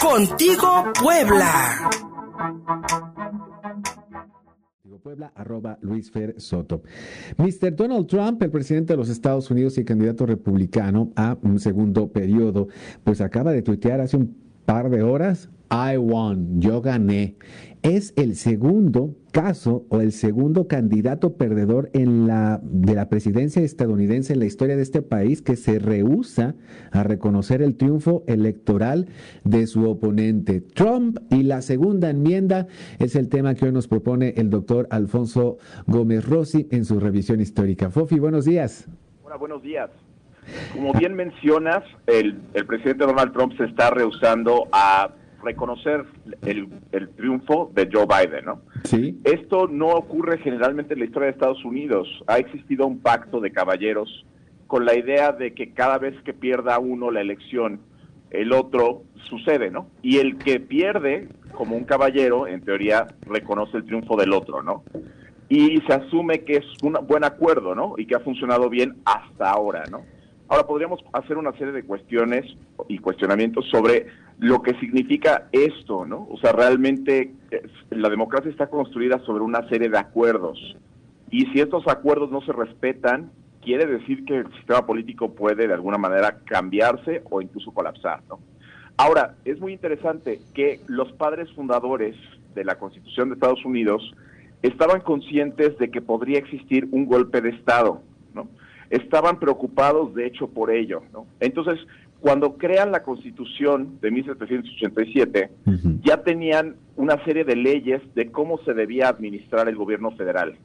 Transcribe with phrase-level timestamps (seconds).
[0.00, 1.90] Contigo Puebla.
[5.02, 6.82] Puebla, arroba Luis Fer Soto.
[7.36, 7.74] Mr.
[7.74, 12.68] Donald Trump, el presidente de los Estados Unidos y candidato republicano a un segundo periodo,
[13.02, 17.36] pues acaba de tuitear hace un par de horas, I won, yo gané.
[17.80, 24.34] Es el segundo caso o el segundo candidato perdedor en la, de la presidencia estadounidense
[24.34, 26.54] en la historia de este país que se rehúsa
[26.90, 29.06] a reconocer el triunfo electoral
[29.42, 30.60] de su oponente.
[30.60, 32.66] Trump y la segunda enmienda
[32.98, 35.56] es el tema que hoy nos propone el doctor Alfonso
[35.86, 37.88] Gómez Rossi en su revisión histórica.
[37.88, 38.86] Fofi, buenos días.
[39.24, 40.07] Hola, buenos días.
[40.72, 45.10] Como bien mencionas, el, presidente Donald Trump se está rehusando a
[45.42, 46.04] reconocer
[46.42, 46.68] el,
[47.16, 48.62] triunfo de Joe Biden, ¿no?
[48.84, 49.20] Sí.
[49.24, 52.08] Esto no ocurre generalmente en la historia de Estados Unidos.
[52.26, 54.26] Ha existido un pacto de caballeros
[54.66, 57.80] con la idea de que cada vez que pierda uno la elección,
[58.30, 59.88] el otro sucede, ¿no?
[60.02, 64.84] Y el que pierde, como un caballero, en teoría, reconoce el triunfo del otro, ¿no?
[65.48, 67.94] Y se asume que es un buen acuerdo, ¿no?
[67.96, 70.02] Y que ha funcionado bien hasta ahora, ¿no?
[70.48, 72.44] Ahora podríamos hacer una serie de cuestiones
[72.88, 74.06] y cuestionamientos sobre
[74.38, 76.26] lo que significa esto, ¿no?
[76.30, 77.34] O sea, realmente
[77.90, 80.58] la democracia está construida sobre una serie de acuerdos.
[81.30, 85.74] Y si estos acuerdos no se respetan, quiere decir que el sistema político puede de
[85.74, 88.38] alguna manera cambiarse o incluso colapsar, ¿no?
[88.96, 92.16] Ahora, es muy interesante que los padres fundadores
[92.54, 94.14] de la Constitución de Estados Unidos
[94.62, 98.02] estaban conscientes de que podría existir un golpe de Estado.
[98.90, 101.02] Estaban preocupados de hecho por ello.
[101.12, 101.26] ¿no?
[101.40, 101.78] Entonces,
[102.20, 105.50] cuando crean la constitución de 1787,
[106.02, 110.56] ya tenían una serie de leyes de cómo se debía administrar el gobierno federal.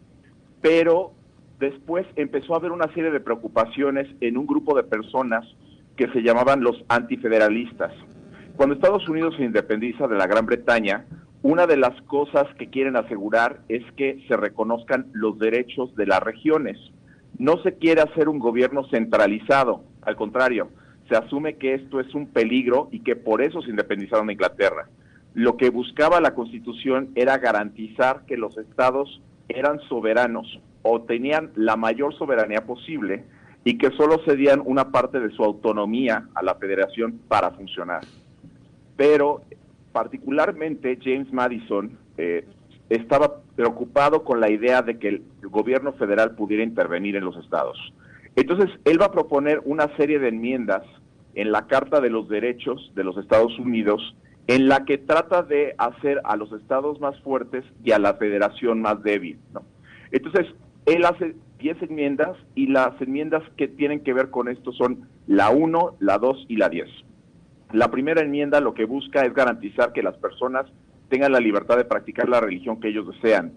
[0.62, 1.12] Pero
[1.60, 5.46] después empezó a haber una serie de preocupaciones en un grupo de personas
[5.96, 7.94] que se llamaban los antifederalistas.
[8.56, 11.06] Cuando Estados Unidos se independiza de la Gran Bretaña,
[11.44, 16.22] una de las cosas que quieren asegurar es que se reconozcan los derechos de las
[16.22, 16.78] regiones.
[17.38, 20.70] No se quiere hacer un gobierno centralizado, al contrario,
[21.10, 24.88] se asume que esto es un peligro y que por eso se independizaron de Inglaterra.
[25.34, 31.76] Lo que buscaba la Constitución era garantizar que los estados eran soberanos o tenían la
[31.76, 33.24] mayor soberanía posible
[33.64, 38.02] y que solo cedían una parte de su autonomía a la federación para funcionar.
[38.96, 39.42] Pero
[39.92, 42.46] particularmente James Madison eh,
[42.90, 47.78] estaba preocupado con la idea de que el gobierno federal pudiera intervenir en los estados.
[48.36, 50.84] Entonces, él va a proponer una serie de enmiendas
[51.36, 54.16] en la Carta de los Derechos de los Estados Unidos,
[54.48, 58.82] en la que trata de hacer a los estados más fuertes y a la federación
[58.82, 59.40] más débil.
[60.12, 60.48] Entonces,
[60.86, 65.50] él hace 10 enmiendas y las enmiendas que tienen que ver con esto son la
[65.50, 66.90] 1, la 2 y la 10.
[67.72, 70.66] La primera enmienda lo que busca es garantizar que las personas
[71.14, 73.54] tengan la libertad de practicar la religión que ellos desean,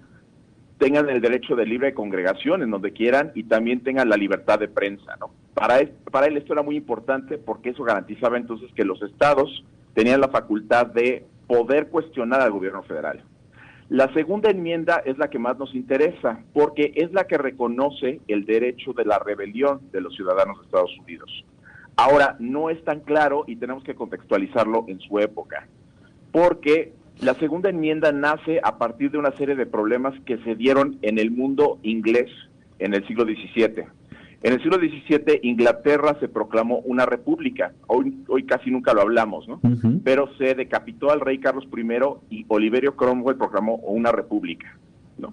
[0.77, 4.69] tengan el derecho de libre congregación en donde quieran y también tengan la libertad de
[4.69, 5.31] prensa, ¿no?
[5.55, 9.65] Para él, esto era muy importante porque eso garantizaba entonces que los estados
[9.95, 13.25] tenían la facultad de poder cuestionar al gobierno federal.
[13.89, 18.45] La segunda enmienda es la que más nos interesa porque es la que reconoce el
[18.45, 21.43] derecho de la rebelión de los ciudadanos de Estados Unidos.
[21.97, 25.67] Ahora, no es tan claro y tenemos que contextualizarlo en su época,
[26.33, 30.99] porque la segunda enmienda nace a partir de una serie de problemas que se dieron
[31.03, 32.31] en el mundo inglés
[32.79, 33.85] en el siglo XVII.
[34.43, 39.49] En el siglo XVII Inglaterra se proclamó una república, hoy, hoy casi nunca lo hablamos,
[39.49, 39.61] ¿no?
[40.05, 44.77] Pero se decapitó al rey Carlos I y Oliverio Cromwell proclamó una república,
[45.19, 45.33] ¿no?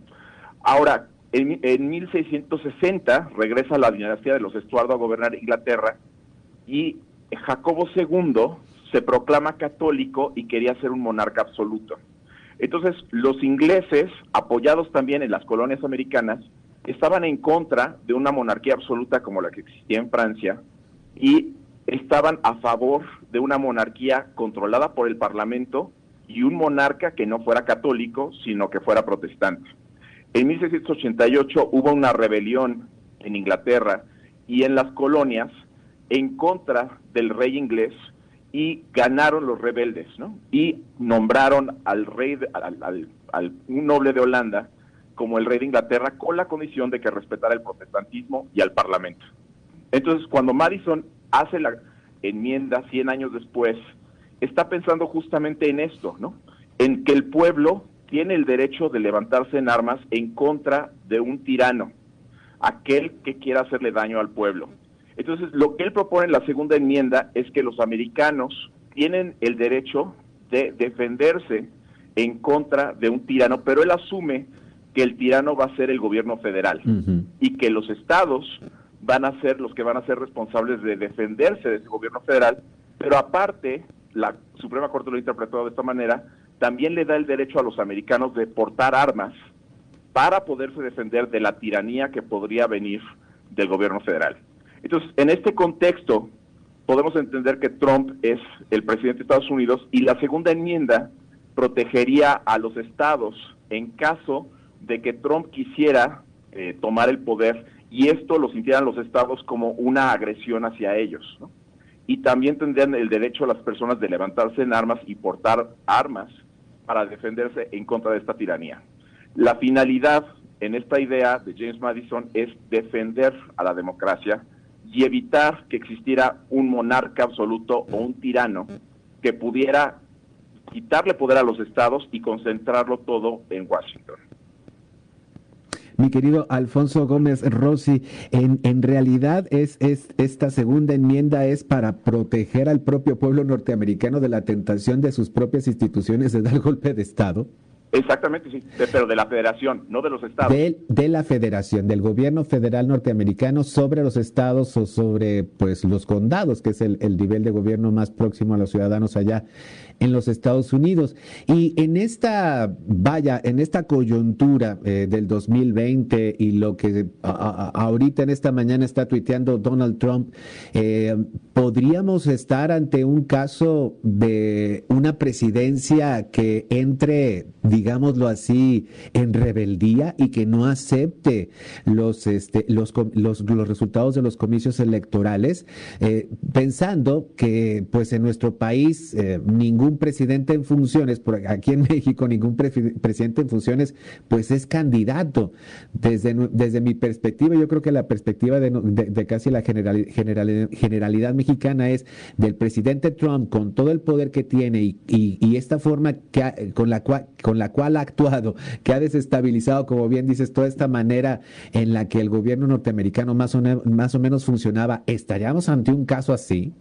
[0.63, 5.97] Ahora, en, en 1660 regresa la dinastía de los Estuardo a gobernar Inglaterra
[6.65, 6.95] y
[7.35, 8.33] Jacobo II
[8.93, 11.95] se proclama católico y quería ser un monarca absoluto.
[12.59, 16.39] Entonces, los ingleses, apoyados también en las colonias americanas,
[16.85, 20.61] estaban en contra de una monarquía absoluta como la que existía en Francia
[21.15, 21.53] y
[21.87, 25.91] estaban a favor de una monarquía controlada por el Parlamento
[26.27, 29.69] y un monarca que no fuera católico, sino que fuera protestante.
[30.33, 32.89] En 1688 hubo una rebelión
[33.19, 34.03] en Inglaterra
[34.47, 35.49] y en las colonias
[36.09, 37.93] en contra del rey inglés
[38.53, 40.37] y ganaron los rebeldes, ¿no?
[40.51, 44.69] Y nombraron al rey, al, un noble de Holanda
[45.15, 48.71] como el rey de Inglaterra con la condición de que respetara el protestantismo y al
[48.71, 49.25] parlamento.
[49.91, 51.73] Entonces, cuando Madison hace la
[52.21, 53.75] enmienda 100 años después,
[54.39, 56.35] está pensando justamente en esto, ¿no?
[56.77, 61.43] En que el pueblo tiene el derecho de levantarse en armas en contra de un
[61.43, 61.91] tirano,
[62.59, 64.69] aquel que quiera hacerle daño al pueblo.
[65.17, 69.57] Entonces, lo que él propone en la segunda enmienda es que los americanos tienen el
[69.57, 70.15] derecho
[70.49, 71.69] de defenderse
[72.15, 74.45] en contra de un tirano, pero él asume
[74.93, 76.81] que el tirano va a ser el gobierno federal
[77.39, 78.45] y que los estados
[79.01, 82.59] van a ser los que van a ser responsables de defenderse de ese gobierno federal,
[82.97, 83.83] pero aparte,
[84.13, 86.23] la Suprema Corte lo ha interpretado de esta manera,
[86.59, 89.33] también le da el derecho a los americanos de portar armas
[90.13, 93.01] para poderse defender de la tiranía que podría venir
[93.49, 94.37] del gobierno federal.
[94.83, 96.29] Entonces, en este contexto,
[96.85, 98.39] podemos entender que Trump es
[98.69, 101.09] el presidente de Estados Unidos y la segunda enmienda
[101.55, 103.35] protegería a los estados
[103.69, 104.47] en caso
[104.81, 109.69] de que Trump quisiera eh, tomar el poder y esto lo sintieran los estados como
[109.71, 111.39] una agresión hacia ellos.
[112.05, 116.29] Y también tendrían el derecho a las personas de levantarse en armas y portar armas
[116.85, 118.81] para defenderse en contra de esta tiranía.
[119.35, 120.25] La finalidad
[120.59, 124.43] en esta idea de James Madison es defender a la democracia
[124.93, 128.67] y evitar que existiera un monarca absoluto o un tirano
[129.21, 129.99] que pudiera
[130.71, 134.15] quitarle poder a los estados y concentrarlo todo en Washington.
[135.97, 142.81] Mi querido Alfonso Gómez Rossi, en, realidad es esta segunda enmienda es para proteger al
[142.81, 147.47] propio pueblo norteamericano de la tentación de sus propias instituciones de dar golpe de Estado.
[147.93, 150.51] Exactamente, sí, pero de la federación, no de los estados.
[150.51, 156.63] De, la federación, del gobierno federal norteamericano sobre los estados o sobre pues los condados,
[156.63, 159.45] que es el, el nivel de gobierno más próximo a los ciudadanos allá
[159.99, 161.15] en los Estados Unidos.
[161.47, 168.29] Y en esta, vaya, en esta coyuntura eh, del 2020 y lo que ahorita en
[168.29, 170.33] esta mañana está tuiteando Donald Trump,
[170.73, 171.15] eh,
[171.53, 180.29] podríamos estar ante un caso de una presidencia que entre, digámoslo así, en rebeldía y
[180.29, 181.49] que no acepte
[181.85, 185.67] los, este, los, los, los resultados de los comicios electorales,
[185.99, 189.15] eh, pensando que pues en nuestro país
[189.45, 193.93] ningún presidente en funciones, por aquí en México ningún presidente en funciones,
[194.27, 195.53] pues es candidato.
[195.93, 201.42] Desde, desde mi perspectiva, yo creo que la perspectiva de, casi la general, generalidad mexicana
[201.47, 202.05] es
[202.37, 206.89] del presidente Trump con todo el poder que tiene y, y, esta forma que con,
[206.89, 210.87] la cual, con la cual ha actuado, que ha desestabilizado, como bien dices, toda esta
[210.87, 211.41] manera
[211.71, 216.05] en la que el gobierno norteamericano más o, más o menos funcionaba, ¿estaríamos ante un
[216.05, 216.73] caso así?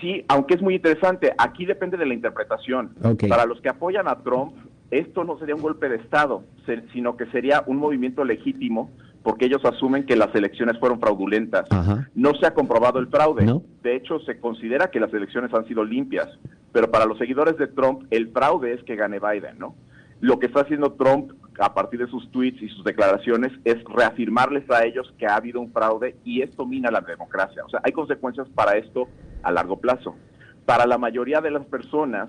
[0.00, 2.94] Sí, aunque es muy interesante, aquí depende de la interpretación.
[3.28, 4.52] Para los que apoyan a Trump,
[4.90, 6.44] esto no sería un golpe de Estado,
[6.92, 8.90] sino que sería un movimiento legítimo
[9.24, 11.66] porque ellos asumen que las elecciones fueron fraudulentas.
[12.14, 13.60] No se ha comprobado el fraude.
[13.82, 16.28] De hecho, se considera que las elecciones han sido limpias.
[16.72, 19.74] Pero para los seguidores de Trump, el fraude es que gane Biden, ¿no?
[20.20, 24.70] Lo que está haciendo Trump a partir de sus tweets y sus declaraciones es reafirmarles
[24.70, 27.64] a ellos que ha habido un fraude y esto mina la democracia.
[27.64, 29.08] O sea, hay consecuencias para esto
[29.42, 30.16] a largo plazo.
[30.66, 32.28] Para la mayoría de las personas,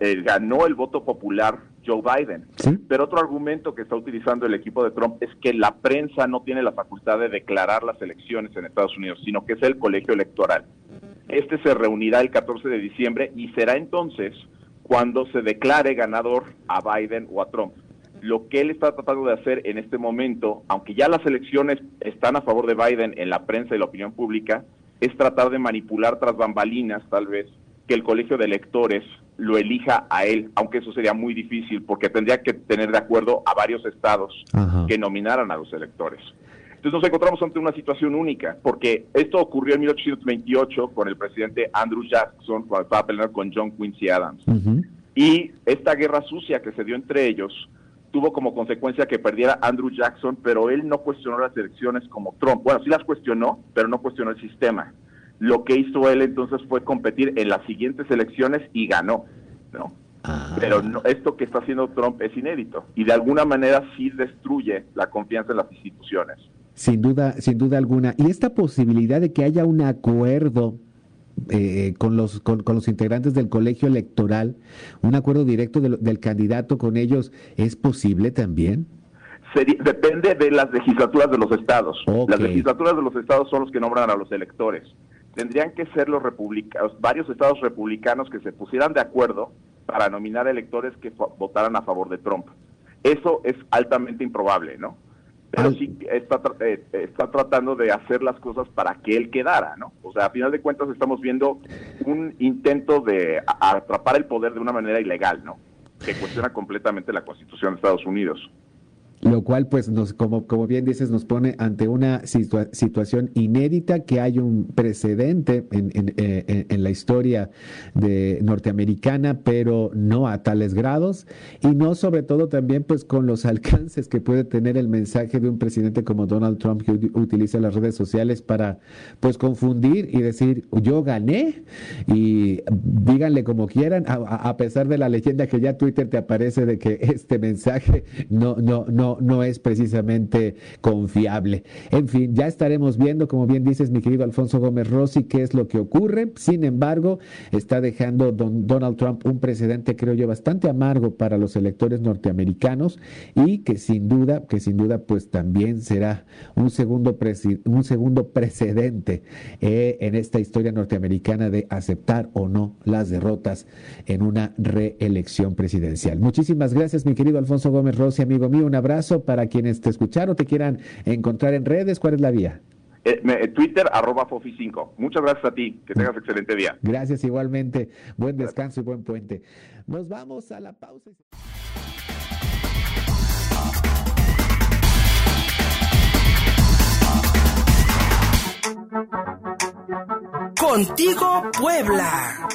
[0.00, 2.46] eh, ganó el voto popular Joe Biden.
[2.88, 6.42] Pero otro argumento que está utilizando el equipo de Trump es que la prensa no
[6.42, 10.14] tiene la facultad de declarar las elecciones en Estados Unidos, sino que es el colegio
[10.14, 10.64] electoral.
[11.28, 14.34] Este se reunirá el 14 de diciembre y será entonces
[14.82, 17.74] cuando se declare ganador a Biden o a Trump.
[18.20, 22.36] Lo que él está tratando de hacer en este momento, aunque ya las elecciones están
[22.36, 24.64] a favor de Biden en la prensa y la opinión pública,
[25.00, 27.46] es tratar de manipular tras bambalinas, tal vez,
[27.86, 29.04] que el colegio de electores
[29.36, 33.42] lo elija a él, aunque eso sería muy difícil, porque tendría que tener de acuerdo
[33.46, 34.44] a varios estados
[34.88, 36.20] que nominaran a los electores.
[36.70, 41.70] Entonces nos encontramos ante una situación única, porque esto ocurrió en 1828 con el presidente
[41.72, 44.44] Andrew Jackson, cuando estaba peleando con John Quincy Adams.
[45.14, 47.68] Y esta guerra sucia que se dio entre ellos
[48.10, 52.62] tuvo como consecuencia que perdiera Andrew Jackson, pero él no cuestionó las elecciones como Trump.
[52.62, 54.94] Bueno, sí las cuestionó, pero no cuestionó el sistema.
[55.38, 59.24] Lo que hizo él entonces fue competir en las siguientes elecciones y ganó,
[59.72, 59.92] ¿no?
[60.24, 60.56] Ah.
[60.58, 64.84] Pero no, esto que está haciendo Trump es inédito y de alguna manera sí destruye
[64.94, 66.38] la confianza en las instituciones.
[66.74, 68.14] Sin duda, sin duda alguna.
[68.18, 70.74] Y esta posibilidad de que haya un acuerdo
[71.50, 74.56] eh, con, los, con, los integrantes del colegio electoral,
[75.02, 78.86] un acuerdo directo del candidato con ellos, ¿es posible también?
[79.64, 82.04] depende de las legislaturas de los estados.
[82.28, 84.82] Las legislaturas de los estados son los que nombran a los electores.
[85.36, 89.52] Tendrían que ser los republicanos, varios estados republicanos que se pusieran de acuerdo
[89.86, 92.46] para nominar electores que votaran a favor de Trump.
[93.04, 94.96] Eso es altamente improbable, ¿no?
[95.56, 99.92] pero sí está, eh, está tratando de hacer las cosas para que él quedara, ¿no?
[100.02, 101.60] O sea, a final de cuentas estamos viendo
[102.04, 105.56] un intento de atrapar el poder de una manera ilegal, ¿no?
[106.04, 108.50] Que cuestiona completamente la Constitución de Estados Unidos.
[109.20, 114.20] Lo cual pues nos, como, como bien dices, nos pone ante una situación inédita que
[114.20, 117.50] hay un precedente en, eh, en, la historia
[117.94, 121.26] de norteamericana, pero no a tales grados.
[121.62, 125.48] Y no sobre todo también pues con los alcances que puede tener el mensaje de
[125.48, 128.78] un presidente como Donald Trump que utiliza las redes sociales para
[129.20, 131.64] pues confundir y decir yo gané
[132.06, 136.78] y díganle como quieran, a, pesar de la leyenda que ya Twitter te aparece de
[136.78, 138.86] que este mensaje no, no,
[139.20, 141.64] no es precisamente confiable.
[141.90, 145.54] En fin, ya estaremos viendo, como bien dices, mi querido Alfonso Gómez Rossi, qué es
[145.54, 146.32] lo que ocurre.
[146.36, 147.18] Sin embargo,
[147.52, 152.98] está dejando Donald Trump un precedente, creo yo, bastante amargo para los electores norteamericanos
[153.34, 157.16] y que sin duda, que sin duda, pues también será un segundo,
[157.64, 159.22] un segundo precedente
[159.60, 163.66] eh, en esta historia norteamericana de aceptar o no las derrotas
[164.06, 166.18] en una reelección presidencial.
[166.18, 168.66] Muchísimas gracias, mi querido Alfonso Gómez Rossi, amigo mío.
[168.66, 172.00] Un abrazo para quienes te escucharon o te quieran encontrar en redes.
[172.00, 172.60] ¿Cuál es la vía?
[173.04, 174.94] Eh, eh, Twitter, arroba Fofi5.
[174.98, 175.80] Muchas gracias a ti.
[175.86, 176.76] Que tengas excelente día.
[176.82, 177.88] Gracias igualmente.
[178.16, 179.42] Buen descanso y buen puente.
[179.86, 181.10] Nos vamos a la pausa.
[190.58, 192.48] Contigo, Puebla.